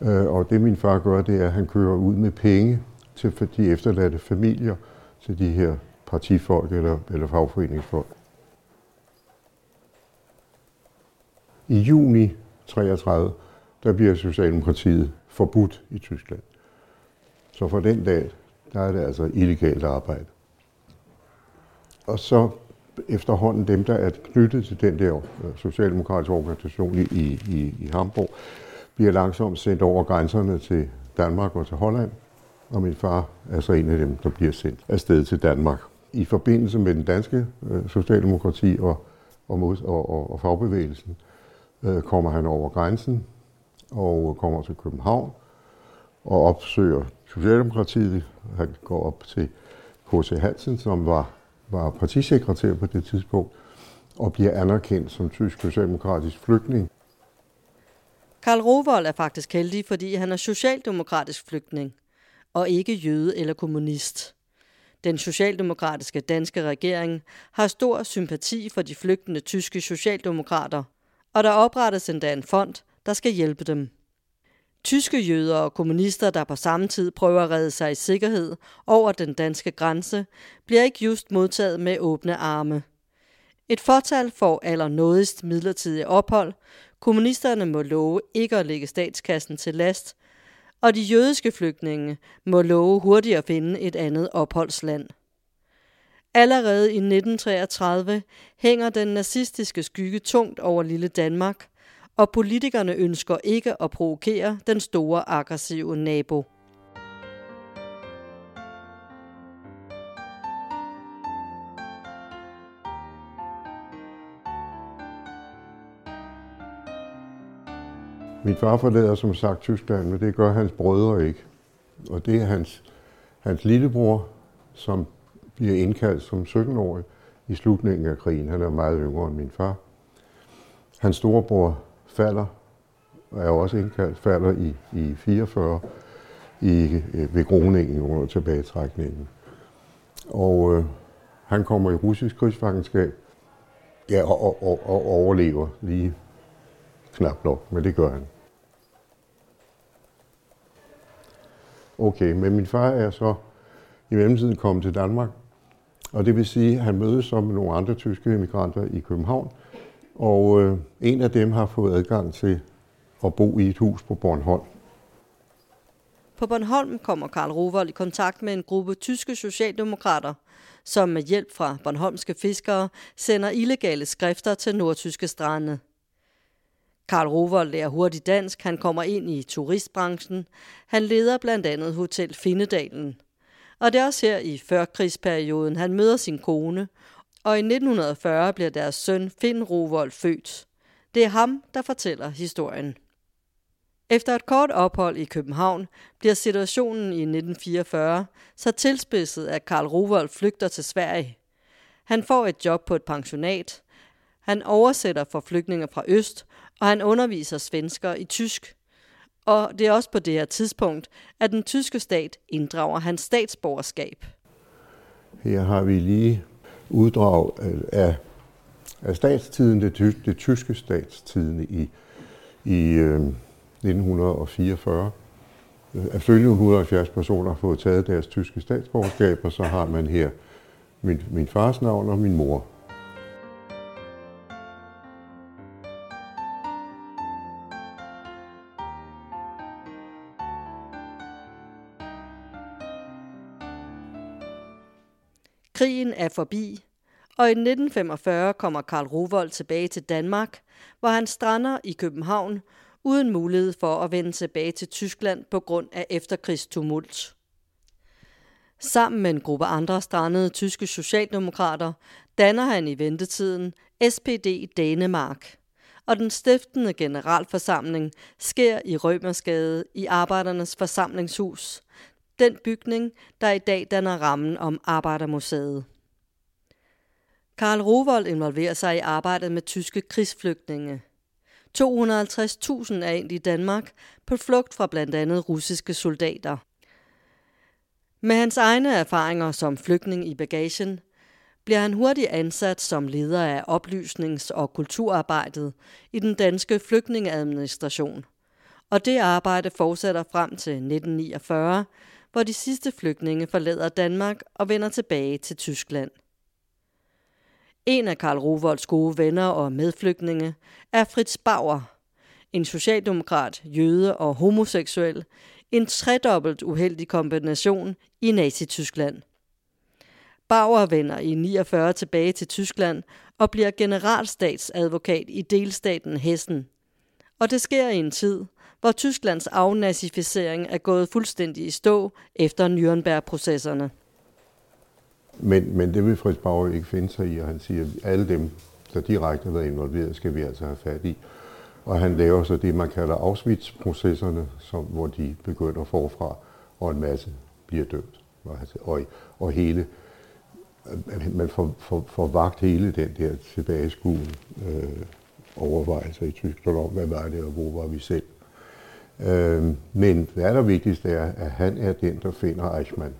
Øh, 0.00 0.26
og 0.26 0.50
det 0.50 0.60
min 0.60 0.76
far 0.76 0.98
gør, 0.98 1.22
det 1.22 1.42
er, 1.42 1.46
at 1.46 1.52
han 1.52 1.66
kører 1.66 1.96
ud 1.96 2.14
med 2.14 2.30
penge 2.30 2.82
til 3.16 3.48
de 3.56 3.70
efterladte 3.70 4.18
familier, 4.18 4.76
til 5.20 5.38
de 5.38 5.48
her 5.48 5.76
partifolk 6.06 6.72
eller, 6.72 6.98
eller 7.10 7.26
fagforeningsfolk. 7.26 8.16
I 11.68 11.78
juni 11.78 12.36
33, 12.66 13.32
der 13.84 13.92
bliver 13.92 14.14
Socialdemokratiet 14.14 15.12
forbudt 15.28 15.82
i 15.90 15.98
Tyskland. 15.98 16.42
Så 17.52 17.68
fra 17.68 17.80
den 17.80 18.04
dag, 18.04 18.30
der 18.72 18.80
er 18.80 18.92
det 18.92 19.00
altså 19.00 19.30
illegalt 19.34 19.84
arbejde. 19.84 20.24
Og 22.06 22.18
så 22.18 22.48
efterhånden 23.08 23.68
dem, 23.68 23.84
der 23.84 23.94
er 23.94 24.10
knyttet 24.10 24.64
til 24.64 24.80
den 24.80 24.98
der 24.98 25.16
øh, 25.16 25.56
socialdemokratiske 25.56 26.32
organisation 26.32 26.94
i, 26.94 27.02
i, 27.02 27.74
i 27.80 27.90
Hamburg, 27.92 28.30
bliver 28.94 29.12
langsomt 29.12 29.58
sendt 29.58 29.82
over 29.82 30.04
grænserne 30.04 30.58
til 30.58 30.88
Danmark 31.16 31.56
og 31.56 31.66
til 31.66 31.76
Holland. 31.76 32.10
Og 32.70 32.82
min 32.82 32.94
far 32.94 33.28
er 33.50 33.60
så 33.60 33.72
en 33.72 33.90
af 33.90 33.98
dem, 33.98 34.16
der 34.16 34.28
bliver 34.28 34.52
sendt 34.52 34.80
afsted 34.88 35.24
til 35.24 35.42
Danmark. 35.42 35.78
I 36.12 36.24
forbindelse 36.24 36.78
med 36.78 36.94
den 36.94 37.04
danske 37.04 37.46
øh, 37.70 37.88
socialdemokrati 37.88 38.76
og, 38.80 39.04
og, 39.48 39.62
og, 39.84 40.10
og, 40.10 40.32
og 40.32 40.40
fagbevægelsen 40.40 41.16
øh, 41.82 42.02
kommer 42.02 42.30
han 42.30 42.46
over 42.46 42.68
grænsen 42.68 43.24
og 43.90 44.36
kommer 44.40 44.62
til 44.62 44.74
København 44.74 45.30
og 46.24 46.44
opsøger 46.44 47.02
Socialdemokratiet. 47.26 48.24
Han 48.56 48.76
går 48.84 49.02
op 49.06 49.24
til 49.24 49.48
H.C. 50.12 50.30
Hansen, 50.40 50.78
som 50.78 51.06
var 51.06 51.30
var 51.72 51.90
partisekretær 51.90 52.74
på 52.74 52.86
det 52.86 53.04
tidspunkt, 53.04 53.52
og 54.18 54.32
bliver 54.32 54.60
anerkendt 54.60 55.12
som 55.12 55.30
tysk 55.30 55.60
socialdemokratisk 55.60 56.38
flygtning. 56.38 56.90
Karl 58.42 58.60
Rovold 58.60 59.06
er 59.06 59.12
faktisk 59.12 59.52
heldig, 59.52 59.84
fordi 59.88 60.14
han 60.14 60.32
er 60.32 60.36
socialdemokratisk 60.36 61.48
flygtning, 61.48 61.94
og 62.54 62.68
ikke 62.68 62.94
jøde 62.94 63.38
eller 63.38 63.54
kommunist. 63.54 64.34
Den 65.04 65.18
socialdemokratiske 65.18 66.20
danske 66.20 66.62
regering 66.62 67.22
har 67.52 67.66
stor 67.66 68.02
sympati 68.02 68.68
for 68.68 68.82
de 68.82 68.94
flygtende 68.94 69.40
tyske 69.40 69.80
socialdemokrater, 69.80 70.82
og 71.34 71.44
der 71.44 71.50
oprettes 71.50 72.08
endda 72.08 72.32
en 72.32 72.42
fond, 72.42 72.74
der 73.06 73.12
skal 73.12 73.32
hjælpe 73.32 73.64
dem. 73.64 73.90
Tyske 74.84 75.20
jøder 75.20 75.56
og 75.56 75.74
kommunister, 75.74 76.30
der 76.30 76.44
på 76.44 76.56
samme 76.56 76.88
tid 76.88 77.10
prøver 77.10 77.42
at 77.42 77.50
redde 77.50 77.70
sig 77.70 77.92
i 77.92 77.94
sikkerhed 77.94 78.56
over 78.86 79.12
den 79.12 79.34
danske 79.34 79.70
grænse, 79.70 80.26
bliver 80.66 80.82
ikke 80.82 81.04
just 81.04 81.30
modtaget 81.30 81.80
med 81.80 81.98
åbne 81.98 82.36
arme. 82.36 82.82
Et 83.68 83.80
fortal 83.80 84.30
får 84.30 84.60
allernådigst 84.62 85.44
midlertidig 85.44 86.06
ophold, 86.06 86.52
kommunisterne 87.00 87.66
må 87.66 87.82
love 87.82 88.20
ikke 88.34 88.56
at 88.56 88.66
lægge 88.66 88.86
statskassen 88.86 89.56
til 89.56 89.74
last, 89.74 90.16
og 90.80 90.94
de 90.94 91.00
jødiske 91.00 91.52
flygtninge 91.52 92.18
må 92.46 92.62
love 92.62 93.00
hurtigt 93.00 93.36
at 93.36 93.44
finde 93.44 93.80
et 93.80 93.96
andet 93.96 94.28
opholdsland. 94.32 95.08
Allerede 96.34 96.92
i 96.92 96.96
1933 96.96 98.22
hænger 98.56 98.90
den 98.90 99.08
nazistiske 99.08 99.82
skygge 99.82 100.18
tungt 100.18 100.60
over 100.60 100.82
lille 100.82 101.08
Danmark, 101.08 101.68
og 102.16 102.30
politikerne 102.30 102.94
ønsker 102.94 103.36
ikke 103.44 103.82
at 103.82 103.90
provokere 103.90 104.58
den 104.66 104.80
store 104.80 105.28
aggressive 105.28 105.96
nabo. 105.96 106.44
Min 118.44 118.56
far 118.56 118.76
forlader 118.76 119.14
som 119.14 119.34
sagt 119.34 119.60
Tyskland, 119.60 120.08
men 120.08 120.20
det 120.20 120.36
gør 120.36 120.52
hans 120.52 120.72
brødre 120.72 121.26
ikke. 121.26 121.44
Og 122.10 122.26
det 122.26 122.42
er 122.42 122.44
hans, 122.44 122.82
hans 123.40 123.64
lillebror, 123.64 124.28
som 124.72 125.06
bliver 125.54 125.74
indkaldt 125.74 126.22
som 126.22 126.42
17-årig 126.42 127.04
i 127.48 127.54
slutningen 127.54 128.06
af 128.06 128.18
krigen. 128.18 128.48
Han 128.48 128.62
er 128.62 128.70
meget 128.70 129.00
yngre 129.02 129.28
end 129.28 129.36
min 129.36 129.50
far. 129.50 129.74
Hans 130.98 131.16
storebror 131.16 131.78
falder, 132.12 132.46
og 133.30 133.42
er 133.42 133.48
også 133.48 133.76
indkaldt, 133.76 134.18
falder 134.18 134.52
i, 134.52 134.76
i 134.92 135.14
44 135.14 135.80
i, 136.60 137.02
øh, 137.14 137.34
ved 137.34 137.44
Groningen 137.44 138.02
under 138.02 138.26
tilbagetrækningen. 138.26 139.28
Og 140.28 140.74
øh, 140.74 140.84
han 141.44 141.64
kommer 141.64 141.90
i 141.90 141.94
russisk 141.94 142.36
krigsfangenskab 142.36 143.14
ja, 144.10 144.22
og, 144.22 144.42
og, 144.42 144.62
og, 144.62 144.80
og 144.86 145.06
overlever 145.06 145.68
lige 145.80 146.14
knap 147.12 147.44
nok, 147.44 147.72
men 147.72 147.84
det 147.84 147.94
gør 147.94 148.10
han. 148.10 148.26
Okay, 151.98 152.32
men 152.32 152.56
min 152.56 152.66
far 152.66 152.88
er 152.88 153.10
så 153.10 153.34
i 154.10 154.14
mellemtiden 154.14 154.56
kommet 154.56 154.82
til 154.82 154.94
Danmark, 154.94 155.28
og 156.12 156.26
det 156.26 156.36
vil 156.36 156.46
sige, 156.46 156.76
at 156.76 156.84
han 156.84 156.98
mødes 156.98 157.24
som 157.24 157.44
nogle 157.44 157.72
andre 157.72 157.94
tyske 157.94 158.34
immigranter 158.34 158.84
i 158.84 159.00
København, 159.00 159.52
og 160.14 160.62
øh, 160.62 160.78
en 161.00 161.22
af 161.22 161.30
dem 161.30 161.52
har 161.52 161.66
fået 161.66 161.98
adgang 161.98 162.34
til 162.34 162.60
at 163.24 163.34
bo 163.34 163.58
i 163.58 163.68
et 163.68 163.78
hus 163.78 164.02
på 164.02 164.14
Bornholm. 164.14 164.62
På 166.36 166.46
Bornholm 166.46 166.98
kommer 166.98 167.28
Karl 167.28 167.50
Rovold 167.50 167.88
i 167.88 167.92
kontakt 167.92 168.42
med 168.42 168.52
en 168.52 168.62
gruppe 168.62 168.94
tyske 168.94 169.36
socialdemokrater, 169.36 170.34
som 170.84 171.08
med 171.08 171.22
hjælp 171.22 171.54
fra 171.54 171.76
bornholmske 171.84 172.34
fiskere 172.34 172.88
sender 173.16 173.50
illegale 173.50 174.06
skrifter 174.06 174.54
til 174.54 174.76
nordtyske 174.76 175.28
strande. 175.28 175.78
Karl 177.08 177.28
Rovold 177.28 177.70
lærer 177.70 177.88
hurtigt 177.88 178.26
dansk, 178.26 178.62
han 178.62 178.78
kommer 178.78 179.02
ind 179.02 179.30
i 179.30 179.42
turistbranchen. 179.42 180.46
Han 180.86 181.02
leder 181.02 181.38
blandt 181.38 181.66
andet 181.66 181.94
Hotel 181.94 182.34
Findedalen. 182.34 183.20
Og 183.78 183.92
det 183.92 184.00
er 184.00 184.06
også 184.06 184.26
her 184.26 184.38
i 184.38 184.58
førkrigsperioden, 184.58 185.76
han 185.76 185.92
møder 185.92 186.16
sin 186.16 186.38
kone, 186.38 186.88
og 187.44 187.56
i 187.56 187.60
1940 187.60 188.52
bliver 188.52 188.70
deres 188.70 188.94
søn 188.94 189.30
Finn 189.40 189.62
Rovold 189.62 190.10
født. 190.10 190.66
Det 191.14 191.24
er 191.24 191.28
ham, 191.28 191.62
der 191.74 191.82
fortæller 191.82 192.28
historien. 192.28 192.96
Efter 194.10 194.34
et 194.34 194.46
kort 194.46 194.70
ophold 194.70 195.16
i 195.16 195.24
København 195.24 195.86
bliver 196.18 196.34
situationen 196.34 197.12
i 197.12 197.22
1944 197.22 198.26
så 198.56 198.72
tilspidset, 198.72 199.46
at 199.46 199.64
Karl 199.64 199.86
Rovold 199.86 200.28
flygter 200.28 200.68
til 200.68 200.84
Sverige. 200.84 201.38
Han 202.04 202.22
får 202.22 202.46
et 202.46 202.64
job 202.64 202.84
på 202.84 202.94
et 202.94 203.02
pensionat. 203.02 203.82
Han 204.40 204.62
oversætter 204.62 205.24
for 205.32 205.40
flygtninge 205.40 205.88
fra 205.92 206.02
Øst, 206.08 206.46
og 206.80 206.86
han 206.86 207.02
underviser 207.02 207.58
svensker 207.58 208.14
i 208.14 208.24
tysk. 208.24 208.76
Og 209.46 209.78
det 209.78 209.86
er 209.86 209.92
også 209.92 210.10
på 210.10 210.18
det 210.18 210.34
her 210.34 210.44
tidspunkt, 210.44 211.08
at 211.40 211.52
den 211.52 211.62
tyske 211.62 212.00
stat 212.00 212.38
inddrager 212.48 212.98
hans 212.98 213.20
statsborgerskab. 213.20 214.24
Her 215.42 215.60
har 215.60 215.82
vi 215.82 215.98
lige 215.98 216.44
uddrag 216.92 217.52
øh, 217.62 217.80
af, 217.92 218.14
af 219.02 219.16
statstiden, 219.16 219.80
det, 219.80 219.94
ty, 219.94 220.10
det 220.24 220.36
tyske 220.36 220.74
statstiden 220.74 221.66
i, 221.70 221.90
i 222.64 222.92
øh, 222.92 223.20
1944. 223.84 225.10
Af 226.12 226.22
følgende 226.22 226.50
170 226.52 227.08
personer 227.08 227.50
har 227.50 227.56
fået 227.56 227.78
taget 227.78 228.06
deres 228.06 228.26
tyske 228.26 228.60
statsborgerskab, 228.60 229.44
og 229.44 229.52
så 229.52 229.62
har 229.62 229.86
man 229.86 230.06
her 230.06 230.30
min, 231.02 231.22
min 231.30 231.46
fars 231.46 231.82
navn 231.82 232.08
og 232.08 232.18
min 232.18 232.36
mor. 232.36 232.64
Er 246.22 246.28
forbi, 246.28 246.84
og 247.38 247.48
i 247.48 247.50
1945 247.50 248.54
kommer 248.54 248.82
Karl 248.82 249.06
Rovold 249.06 249.50
tilbage 249.50 249.88
til 249.88 250.02
Danmark, 250.02 250.62
hvor 251.00 251.08
han 251.08 251.26
strander 251.26 251.78
i 251.84 251.92
København 251.92 252.60
uden 253.04 253.30
mulighed 253.30 253.72
for 253.80 254.00
at 254.00 254.12
vende 254.12 254.32
tilbage 254.32 254.72
til 254.72 254.88
Tyskland 254.88 255.44
på 255.50 255.60
grund 255.60 255.88
af 255.92 256.06
efterkrigstumult. 256.10 257.34
Sammen 258.80 259.22
med 259.22 259.30
en 259.30 259.40
gruppe 259.40 259.64
andre 259.64 260.02
strandede 260.02 260.48
tyske 260.48 260.86
socialdemokrater 260.86 261.92
danner 262.38 262.64
han 262.64 262.88
i 262.88 262.98
ventetiden 262.98 263.74
SPD 264.08 264.46
Danemark. 264.76 265.56
Og 266.06 266.16
den 266.16 266.30
stiftende 266.30 266.92
generalforsamling 266.92 268.10
sker 268.38 268.80
i 268.84 268.96
Rømersgade 268.96 269.84
i 269.94 270.06
Arbejdernes 270.06 270.76
Forsamlingshus, 270.76 271.82
den 272.38 272.58
bygning, 272.64 273.12
der 273.40 273.50
i 273.50 273.58
dag 273.58 273.86
danner 273.90 274.18
rammen 274.18 274.58
om 274.58 274.80
Arbejdermuseet. 274.84 275.84
Karl 277.58 277.80
Rovold 277.80 278.26
involverer 278.26 278.74
sig 278.74 278.96
i 278.96 278.98
arbejdet 278.98 279.52
med 279.52 279.62
tyske 279.62 280.00
krigsflygtninge. 280.00 281.02
250.000 281.78 281.84
er 282.94 283.10
endt 283.10 283.32
i 283.32 283.38
Danmark 283.38 283.92
på 284.26 284.36
flugt 284.36 284.74
fra 284.74 284.86
blandt 284.86 285.14
andet 285.14 285.48
russiske 285.48 285.94
soldater. 285.94 286.56
Med 288.20 288.36
hans 288.36 288.56
egne 288.56 288.94
erfaringer 288.94 289.52
som 289.52 289.76
flygtning 289.76 290.28
i 290.28 290.34
bagagen, 290.34 291.00
bliver 291.64 291.80
han 291.80 291.92
hurtigt 291.92 292.26
ansat 292.26 292.80
som 292.80 293.08
leder 293.08 293.44
af 293.44 293.62
oplysnings- 293.68 294.50
og 294.54 294.72
kulturarbejdet 294.72 295.72
i 296.12 296.18
den 296.18 296.34
danske 296.34 296.78
flygtningeadministration. 296.78 298.24
Og 298.90 299.04
det 299.04 299.18
arbejde 299.18 299.70
fortsætter 299.70 300.24
frem 300.32 300.56
til 300.56 300.72
1949, 300.72 301.84
hvor 302.32 302.42
de 302.42 302.52
sidste 302.52 302.92
flygtninge 302.92 303.46
forlader 303.46 303.88
Danmark 303.88 304.42
og 304.54 304.68
vender 304.68 304.88
tilbage 304.88 305.38
til 305.38 305.56
Tyskland. 305.56 306.10
En 307.86 308.08
af 308.08 308.18
Karl 308.18 308.38
Rovolds 308.38 308.86
gode 308.86 309.18
venner 309.18 309.46
og 309.46 309.72
medflygtninge 309.72 310.54
er 310.92 311.04
Fritz 311.04 311.36
Bauer, 311.38 311.80
en 312.52 312.64
socialdemokrat, 312.64 313.62
jøde 313.64 314.16
og 314.16 314.34
homoseksuel, 314.34 315.24
en 315.72 315.86
tredobbelt 315.86 316.62
uheldig 316.62 317.08
kombination 317.08 317.96
i 318.20 318.32
Nazi-Tyskland. 318.32 319.22
Bauer 320.48 320.86
vender 320.86 321.18
i 321.18 321.34
49 321.34 321.92
tilbage 321.92 322.32
til 322.32 322.48
Tyskland 322.48 323.02
og 323.38 323.50
bliver 323.50 323.70
generalstatsadvokat 323.70 325.24
i 325.28 325.42
delstaten 325.42 326.16
Hessen. 326.16 326.68
Og 327.38 327.50
det 327.50 327.60
sker 327.60 327.88
i 327.88 327.96
en 327.96 328.10
tid, 328.10 328.44
hvor 328.80 328.92
Tysklands 328.92 329.46
afnazificering 329.46 330.66
er 330.70 330.78
gået 330.78 331.08
fuldstændig 331.08 331.66
i 331.66 331.70
stå 331.70 332.12
efter 332.34 332.68
Nürnberg-processerne. 332.68 333.90
Men, 335.38 335.76
men 335.76 335.94
det 335.94 336.06
vil 336.06 336.16
Fritz 336.16 336.38
Bauer 336.38 336.68
ikke 336.68 336.86
finde 336.86 337.08
sig 337.08 337.32
i, 337.32 337.38
og 337.38 337.46
han 337.46 337.58
siger, 337.58 337.82
at 337.82 337.88
alle 338.04 338.28
dem, 338.28 338.50
der 338.94 339.00
direkte 339.00 339.44
har 339.44 339.52
været 339.52 339.66
involveret, 339.66 340.16
skal 340.16 340.34
vi 340.34 340.42
altså 340.42 340.64
have 340.64 340.76
fat 340.76 341.04
i. 341.04 341.16
Og 341.84 342.00
han 342.00 342.16
laver 342.16 342.42
så 342.42 342.56
det, 342.56 342.74
man 342.74 342.88
kalder 342.88 343.14
Auschwitz-processerne, 343.14 344.46
som, 344.58 344.84
hvor 344.84 345.06
de 345.06 345.36
begynder 345.44 345.84
forfra, 345.84 346.36
og 346.80 346.90
en 346.90 347.00
masse 347.00 347.30
bliver 347.66 347.84
dømt. 347.84 348.20
Og, 348.44 348.58
og, 348.80 349.00
og 349.38 349.50
hele, 349.52 349.86
man 351.32 351.48
får, 351.48 351.74
får, 351.78 352.04
får 352.08 352.26
vagt 352.26 352.60
hele 352.60 352.92
den 352.92 353.10
der 353.18 353.36
tilbageskuen 353.54 354.34
øh, 354.66 355.02
overvejelser 355.56 356.26
i 356.26 356.30
Tyskland 356.30 356.78
om, 356.78 356.90
hvad 356.90 357.06
var 357.06 357.28
det, 357.28 357.44
og 357.44 357.50
hvor 357.50 357.82
var 357.82 357.86
vi 357.86 357.98
selv. 357.98 358.22
Øh, 359.20 359.64
men 359.92 360.28
hvad 360.34 360.54
der 360.54 360.62
vigtigste 360.62 361.10
er, 361.10 361.32
at 361.32 361.50
han 361.50 361.78
er 361.78 361.92
den, 361.92 362.20
der 362.22 362.30
finder 362.30 362.78
Eichmann. 362.78 363.14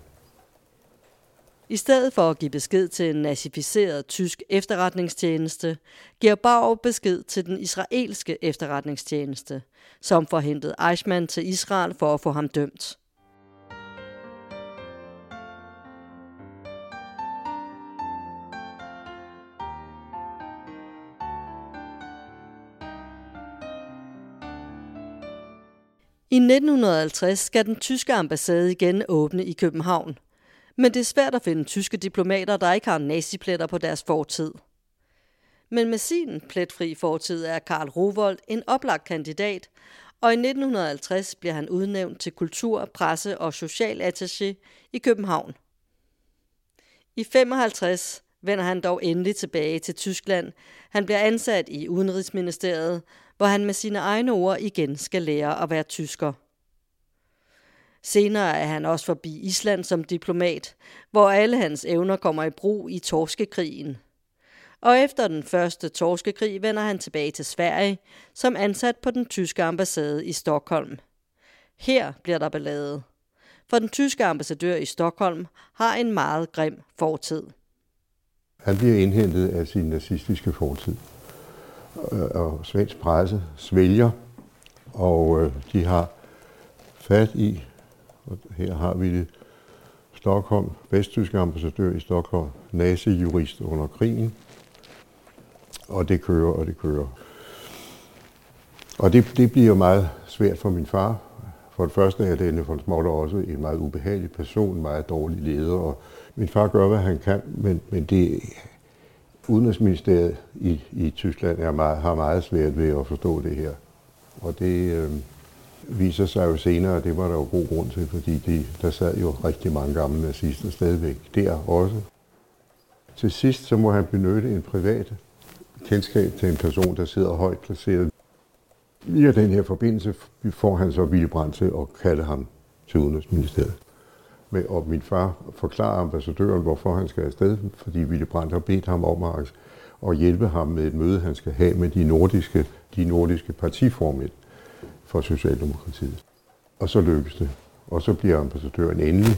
I 1.69 1.77
stedet 1.77 2.13
for 2.13 2.29
at 2.29 2.39
give 2.39 2.51
besked 2.51 2.87
til 2.87 3.09
en 3.09 3.21
nazificeret 3.21 4.07
tysk 4.07 4.43
efterretningstjeneste, 4.49 5.77
giver 6.21 6.35
Bauer 6.35 6.75
besked 6.75 7.23
til 7.23 7.45
den 7.45 7.59
israelske 7.59 8.37
efterretningstjeneste, 8.41 9.61
som 10.01 10.27
forhentede 10.27 10.75
Eichmann 10.89 11.27
til 11.27 11.47
Israel 11.47 11.93
for 11.99 12.13
at 12.13 12.21
få 12.21 12.31
ham 12.31 12.49
dømt. 12.49 12.97
I 26.31 26.35
1950 26.35 27.39
skal 27.39 27.65
den 27.65 27.75
tyske 27.75 28.13
ambassade 28.13 28.71
igen 28.71 29.03
åbne 29.09 29.45
i 29.45 29.53
København. 29.53 30.17
Men 30.75 30.93
det 30.93 30.99
er 30.99 31.03
svært 31.03 31.35
at 31.35 31.43
finde 31.43 31.63
tyske 31.63 31.97
diplomater, 31.97 32.57
der 32.57 32.73
ikke 32.73 32.87
har 32.87 32.97
nazipletter 32.97 33.67
på 33.67 33.77
deres 33.77 34.03
fortid. 34.03 34.51
Men 35.69 35.89
med 35.89 35.97
sin 35.97 36.41
pletfri 36.49 36.95
fortid 36.95 37.45
er 37.45 37.59
Karl 37.59 37.89
Rowold 37.89 38.37
en 38.47 38.63
oplagt 38.67 39.03
kandidat, 39.03 39.69
og 40.21 40.29
i 40.29 40.33
1950 40.33 41.35
bliver 41.35 41.53
han 41.53 41.69
udnævnt 41.69 42.19
til 42.19 42.31
kultur-, 42.31 42.89
presse- 42.93 43.37
og 43.37 43.53
socialattaché 43.55 44.53
i 44.93 44.97
København. 44.97 45.53
I 47.15 47.23
55 47.23 48.23
vender 48.41 48.63
han 48.63 48.81
dog 48.81 48.99
endelig 49.03 49.35
tilbage 49.35 49.79
til 49.79 49.95
Tyskland. 49.95 50.51
Han 50.89 51.05
bliver 51.05 51.19
ansat 51.19 51.69
i 51.69 51.89
Udenrigsministeriet, 51.89 53.01
hvor 53.37 53.45
han 53.45 53.65
med 53.65 53.73
sine 53.73 53.99
egne 53.99 54.31
ord 54.31 54.59
igen 54.59 54.97
skal 54.97 55.21
lære 55.21 55.63
at 55.63 55.69
være 55.69 55.83
tysker. 55.83 56.33
Senere 58.03 58.57
er 58.57 58.65
han 58.65 58.85
også 58.85 59.05
forbi 59.05 59.39
Island 59.39 59.83
som 59.83 60.03
diplomat, 60.03 60.75
hvor 61.11 61.29
alle 61.29 61.57
hans 61.57 61.85
evner 61.85 62.15
kommer 62.15 62.43
i 62.43 62.49
brug 62.49 62.89
i 62.91 62.99
Torskekrigen. 62.99 63.97
Og 64.81 64.97
efter 64.97 65.27
den 65.27 65.43
første 65.43 65.89
torskekrig 65.89 66.61
vender 66.61 66.81
han 66.81 66.99
tilbage 66.99 67.31
til 67.31 67.45
Sverige 67.45 67.97
som 68.33 68.55
ansat 68.55 68.95
på 68.97 69.11
den 69.11 69.25
tyske 69.25 69.63
ambassade 69.63 70.25
i 70.25 70.31
Stockholm. 70.31 70.97
Her 71.79 72.13
bliver 72.23 72.37
der 72.37 72.49
ballade. 72.49 73.01
For 73.69 73.79
den 73.79 73.89
tyske 73.89 74.25
ambassadør 74.25 74.75
i 74.75 74.85
Stockholm 74.85 75.47
har 75.73 75.95
en 75.95 76.11
meget 76.11 76.51
grim 76.51 76.81
fortid. 76.99 77.43
Han 78.57 78.77
bliver 78.77 78.97
indhentet 78.97 79.49
af 79.49 79.67
sin 79.67 79.89
nazistiske 79.89 80.53
fortid. 80.53 80.95
Øh, 82.11 82.21
og 82.21 82.59
svensk 82.63 82.97
presse 82.97 83.41
svælger, 83.57 84.11
og 84.93 85.41
øh, 85.41 85.51
de 85.73 85.83
har 85.85 86.09
fat 86.95 87.29
i, 87.35 87.63
og 88.25 88.37
her 88.57 88.75
har 88.75 88.93
vi 88.93 89.19
det, 89.19 89.27
Stockholm, 90.13 90.69
vesttyske 90.89 91.39
ambassadør 91.39 91.91
i 91.91 91.99
Stockholm, 91.99 92.49
nazi-jurist 92.71 93.61
under 93.61 93.87
krigen, 93.87 94.33
og 95.87 96.09
det 96.09 96.21
kører, 96.21 96.51
og 96.51 96.65
det 96.65 96.77
kører. 96.77 97.07
Og 98.99 99.13
det, 99.13 99.33
det 99.37 99.51
bliver 99.51 99.73
meget 99.73 100.09
svært 100.27 100.57
for 100.57 100.69
min 100.69 100.85
far. 100.85 101.17
For 101.71 101.83
det 101.83 101.93
første 101.93 102.23
er 102.23 102.35
denne 102.35 102.65
von 102.65 102.79
Smotter 102.79 103.11
også 103.11 103.37
en 103.37 103.61
meget 103.61 103.77
ubehagelig 103.77 104.31
person, 104.31 104.75
en 104.75 104.81
meget 104.81 105.09
dårlig 105.09 105.41
leder, 105.41 105.73
og 105.73 106.01
min 106.35 106.47
far 106.47 106.67
gør, 106.67 106.87
hvad 106.87 106.97
han 106.97 107.19
kan, 107.19 107.41
men, 107.45 107.81
men 107.89 108.03
det 108.03 108.39
Udenrigsministeriet 109.47 110.37
i, 110.55 110.81
i 110.91 111.09
Tyskland 111.09 111.59
er 111.59 111.71
meget, 111.71 111.97
har 111.97 112.15
meget 112.15 112.43
svært 112.43 112.77
ved 112.77 112.99
at 112.99 113.07
forstå 113.07 113.41
det 113.41 113.55
her. 113.55 113.71
Og 114.41 114.59
det 114.59 114.93
øh, 114.93 115.11
viser 115.87 116.25
sig 116.25 116.45
jo 116.45 116.57
senere, 116.57 116.95
og 116.95 117.03
det 117.03 117.17
var 117.17 117.27
der 117.27 117.33
jo 117.33 117.47
god 117.51 117.67
grund 117.67 117.89
til, 117.89 118.07
fordi 118.07 118.37
de, 118.37 118.65
der 118.81 118.91
sad 118.91 119.17
jo 119.17 119.29
rigtig 119.29 119.73
mange 119.73 119.93
gamle 119.93 120.21
nazister 120.21 120.69
stadigvæk 120.69 121.17
der 121.35 121.69
også. 121.69 121.95
Til 123.15 123.31
sidst 123.31 123.63
så 123.63 123.77
må 123.77 123.91
han 123.91 124.05
benytte 124.05 124.55
en 124.55 124.61
privat 124.61 125.13
kendskab 125.85 126.31
til 126.39 126.49
en 126.49 126.57
person, 126.57 126.95
der 126.95 127.05
sidder 127.05 127.33
højt 127.33 127.59
placeret. 127.59 128.11
Via 129.05 129.31
den 129.31 129.49
her 129.49 129.63
forbindelse 129.63 130.15
får 130.51 130.75
han 130.75 130.91
så 130.91 131.03
Willy 131.03 131.25
Brandt 131.25 131.55
til 131.55 131.65
at 131.65 131.93
kalde 132.01 132.23
ham 132.23 132.47
til 132.87 132.99
Udenrigsministeriet. 132.99 133.73
Med, 134.49 134.65
og 134.65 134.85
min 134.87 135.01
far 135.01 135.33
forklarer 135.55 136.01
ambassadøren, 136.01 136.61
hvorfor 136.61 136.95
han 136.95 137.07
skal 137.07 137.23
afsted, 137.23 137.57
fordi 137.75 138.03
Willy 138.03 138.23
Brandt 138.23 138.53
har 138.53 138.59
bedt 138.59 138.85
ham 138.85 139.03
om 139.03 139.23
at, 139.23 139.53
at 140.07 140.17
hjælpe 140.17 140.47
ham 140.47 140.67
med 140.67 140.83
et 140.87 140.93
møde, 140.93 141.19
han 141.19 141.35
skal 141.35 141.51
have 141.51 141.73
med 141.73 141.89
de 141.89 142.03
nordiske, 142.03 142.65
de 142.95 143.05
nordiske 143.05 143.53
partiformænd 143.53 144.31
for 145.13 145.21
Socialdemokratiet. 145.21 146.23
Og 146.79 146.89
så 146.89 147.01
lykkes 147.01 147.35
det. 147.35 147.49
Og 147.87 148.01
så 148.01 148.13
bliver 148.13 148.39
ambassadøren 148.39 148.99
endelig 148.99 149.35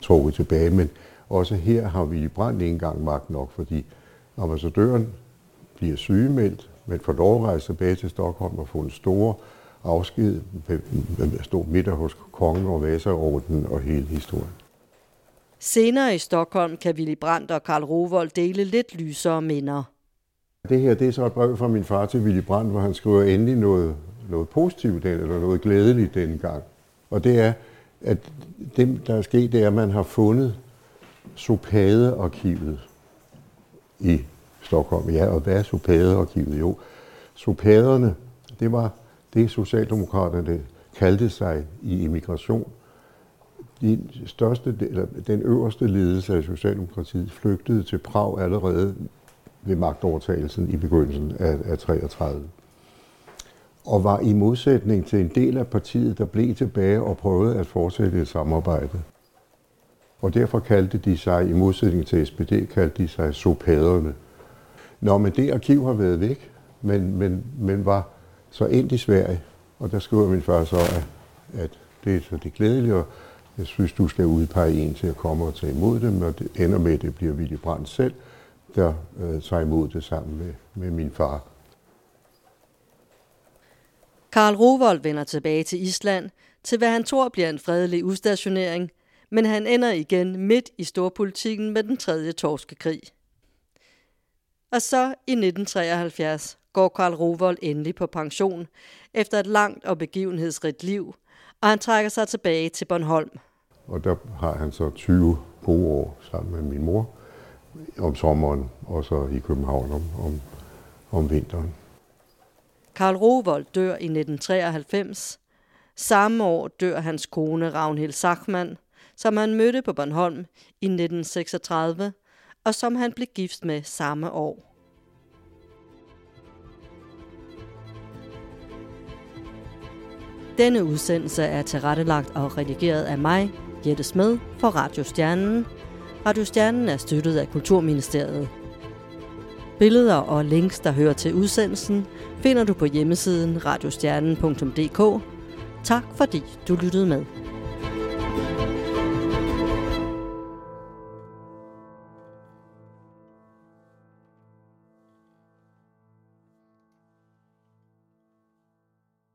trukket 0.00 0.34
tilbage, 0.34 0.70
men 0.70 0.90
også 1.28 1.54
her 1.54 1.88
har 1.88 2.04
Willy 2.04 2.26
Brandt 2.26 2.62
ikke 2.62 2.72
engang 2.72 3.04
magt 3.04 3.30
nok, 3.30 3.50
fordi 3.50 3.84
ambassadøren 4.36 5.08
bliver 5.76 5.96
sygemeldt, 5.96 6.70
men 6.86 7.00
får 7.00 7.12
lov 7.12 7.42
at 7.42 7.48
rejse 7.48 7.66
tilbage 7.66 7.94
til 7.94 8.10
Stockholm 8.10 8.58
og 8.58 8.68
få 8.68 8.78
en 8.78 8.90
stor 8.90 9.40
afsked, 9.84 10.40
stå 11.42 11.66
middag 11.68 11.94
hos 11.94 12.16
kongen 12.32 12.66
og 12.66 12.82
Vasaorden 12.82 13.66
og 13.66 13.80
hele 13.80 14.06
historien. 14.06 14.52
Senere 15.58 16.14
i 16.14 16.18
Stockholm 16.18 16.76
kan 16.76 16.94
Willy 16.94 17.16
Brandt 17.20 17.50
og 17.50 17.62
Karl 17.62 17.84
Rowold 17.84 18.30
dele 18.36 18.64
lidt 18.64 18.94
lysere 18.94 19.42
minder. 19.42 19.82
Det 20.68 20.80
her 20.80 20.94
det 20.94 21.08
er 21.08 21.12
så 21.12 21.26
et 21.26 21.32
brev 21.32 21.56
fra 21.56 21.68
min 21.68 21.84
far 21.84 22.06
til 22.06 22.20
Willy 22.20 22.40
Brandt, 22.40 22.70
hvor 22.70 22.80
han 22.80 22.94
skriver 22.94 23.22
endelig 23.22 23.56
noget, 23.56 23.96
noget 24.30 24.48
positivt 24.48 25.04
eller 25.04 25.40
noget 25.40 25.60
glædeligt 25.60 26.14
dengang. 26.14 26.40
gang. 26.40 26.62
Og 27.10 27.24
det 27.24 27.40
er, 27.40 27.52
at 28.00 28.18
det, 28.76 29.06
der 29.06 29.14
er 29.14 29.22
sket, 29.22 29.52
det 29.52 29.62
er, 29.62 29.66
at 29.66 29.72
man 29.72 29.90
har 29.90 30.02
fundet 30.02 30.54
Sopade-arkivet 31.34 32.78
i 34.00 34.20
Stockholm. 34.62 35.10
Ja, 35.10 35.26
og 35.26 35.40
hvad 35.40 35.58
er 35.58 35.62
Sopade-arkivet? 35.62 36.60
Jo, 36.60 36.76
Sopaderne, 37.34 38.14
det 38.60 38.72
var 38.72 38.90
det 39.34 39.50
Socialdemokraterne 39.50 40.60
kaldte 40.96 41.30
sig 41.30 41.64
i 41.82 42.04
immigration. 42.04 42.70
De 43.80 43.98
største, 44.26 44.76
eller 44.80 45.06
den 45.26 45.42
øverste 45.42 45.86
ledelse 45.86 46.36
af 46.36 46.42
Socialdemokratiet 46.42 47.32
flygtede 47.32 47.82
til 47.82 47.98
Prag 47.98 48.40
allerede 48.40 48.94
ved 49.62 49.76
magtovertagelsen 49.76 50.70
i 50.70 50.76
begyndelsen 50.76 51.36
af, 51.38 51.58
af 51.64 51.78
33. 51.78 52.42
Og 53.86 54.04
var 54.04 54.20
i 54.20 54.32
modsætning 54.32 55.06
til 55.06 55.20
en 55.20 55.28
del 55.34 55.58
af 55.58 55.66
partiet, 55.66 56.18
der 56.18 56.24
blev 56.24 56.54
tilbage 56.54 57.02
og 57.02 57.16
prøvede 57.16 57.56
at 57.56 57.66
fortsætte 57.66 58.20
et 58.20 58.28
samarbejde. 58.28 59.02
Og 60.20 60.34
derfor 60.34 60.58
kaldte 60.58 60.98
de 60.98 61.18
sig, 61.18 61.48
i 61.48 61.52
modsætning 61.52 62.06
til 62.06 62.26
SPD, 62.26 62.52
kaldte 62.74 63.02
de 63.02 63.08
sig 63.08 63.34
sopaderne. 63.34 64.14
Nå, 65.00 65.18
men 65.18 65.32
det 65.32 65.50
arkiv 65.50 65.86
har 65.86 65.92
været 65.92 66.20
væk, 66.20 66.50
men, 66.82 67.18
men, 67.18 67.44
men 67.58 67.84
var 67.84 68.08
så 68.50 68.66
ind 68.66 68.92
i 68.92 68.98
Sverige. 68.98 69.40
Og 69.78 69.90
der 69.90 69.98
skriver 69.98 70.28
min 70.28 70.42
far 70.42 70.64
så, 70.64 70.76
at, 70.76 71.06
at 71.58 71.70
det 72.04 72.16
er 72.16 72.20
så 72.20 72.36
det 72.42 72.54
glædelige, 72.54 72.94
og 72.94 73.06
jeg 73.58 73.66
synes, 73.66 73.92
du 73.92 74.08
skal 74.08 74.26
udpege 74.26 74.72
en 74.72 74.94
til 74.94 75.06
at 75.06 75.16
komme 75.16 75.44
og 75.44 75.54
tage 75.54 75.72
imod 75.72 76.00
dem, 76.00 76.22
og 76.22 76.38
det 76.38 76.48
ender 76.56 76.78
med, 76.78 76.92
at 76.92 77.02
det 77.02 77.14
bliver 77.14 77.32
Willy 77.32 77.56
Brandt 77.56 77.88
selv, 77.88 78.14
der 78.74 78.92
øh, 79.20 79.42
tager 79.42 79.62
imod 79.62 79.88
det 79.88 80.04
sammen 80.04 80.38
med, 80.38 80.52
med 80.74 80.90
min 80.90 81.10
far. 81.10 81.42
Karl 84.36 84.54
Rowold 84.54 85.00
vender 85.02 85.24
tilbage 85.24 85.64
til 85.64 85.82
Island, 85.82 86.30
til 86.62 86.78
hvad 86.78 86.90
han 86.90 87.04
tror 87.04 87.28
bliver 87.28 87.50
en 87.50 87.58
fredelig 87.58 88.04
udstationering, 88.04 88.90
men 89.30 89.46
han 89.46 89.66
ender 89.66 89.92
igen 89.92 90.36
midt 90.36 90.70
i 90.78 90.84
storpolitikken 90.84 91.70
med 91.70 91.82
den 91.82 91.96
tredje 91.96 92.32
torskekrig. 92.32 93.00
Og 94.72 94.82
så 94.82 95.04
i 95.26 95.32
1973 95.32 96.58
går 96.72 96.88
Karl 96.88 97.14
Rowold 97.14 97.58
endelig 97.62 97.94
på 97.94 98.06
pension 98.06 98.66
efter 99.14 99.40
et 99.40 99.46
langt 99.46 99.84
og 99.84 99.98
begivenhedsrigt 99.98 100.82
liv, 100.82 101.14
og 101.60 101.68
han 101.68 101.78
trækker 101.78 102.08
sig 102.08 102.28
tilbage 102.28 102.68
til 102.68 102.84
Bornholm. 102.84 103.38
Og 103.86 104.04
der 104.04 104.16
har 104.40 104.54
han 104.54 104.72
så 104.72 104.90
20 104.90 105.38
gode 105.64 105.86
år 105.86 106.18
sammen 106.30 106.52
med 106.54 106.62
min 106.62 106.84
mor 106.84 107.10
om 107.98 108.14
sommeren, 108.14 108.70
og 108.86 109.04
så 109.04 109.28
i 109.32 109.38
København 109.38 109.92
om, 109.92 110.02
om, 110.24 110.40
om 111.10 111.30
vinteren. 111.30 111.74
Karl 112.96 113.16
Rovold 113.16 113.64
dør 113.74 113.90
i 113.90 114.08
1993. 114.08 115.38
Samme 115.96 116.44
år 116.44 116.68
dør 116.68 117.00
hans 117.00 117.26
kone 117.26 117.70
Ragnhild 117.70 118.12
Sachmann, 118.12 118.76
som 119.16 119.36
han 119.36 119.54
mødte 119.54 119.82
på 119.82 119.92
Bornholm 119.92 120.38
i 120.80 120.86
1936, 120.86 122.12
og 122.64 122.74
som 122.74 122.94
han 122.94 123.12
blev 123.12 123.26
gift 123.34 123.64
med 123.64 123.82
samme 123.82 124.30
år. 124.30 124.72
Denne 130.58 130.84
udsendelse 130.84 131.42
er 131.42 131.62
tilrettelagt 131.62 132.30
og 132.34 132.58
redigeret 132.58 133.04
af 133.04 133.18
mig, 133.18 133.50
Jette 133.86 134.04
Smed, 134.04 134.38
for 134.58 134.68
Radio 134.68 135.04
Stjernen. 135.04 135.66
Radio 136.26 136.44
Stjernen 136.44 136.88
er 136.88 136.96
støttet 136.96 137.38
af 137.38 137.48
Kulturministeriet. 137.48 138.48
Billeder 139.78 140.14
og 140.14 140.44
links, 140.44 140.80
der 140.80 140.92
hører 140.92 141.12
til 141.12 141.34
udsendelsen, 141.34 142.06
finder 142.38 142.64
du 142.64 142.74
på 142.74 142.84
hjemmesiden 142.84 143.66
radiostjernen.dk. 143.66 145.22
Tak 145.84 146.04
fordi 146.14 146.42
du 146.68 146.74
lyttede 146.74 147.06
med. 147.06 147.24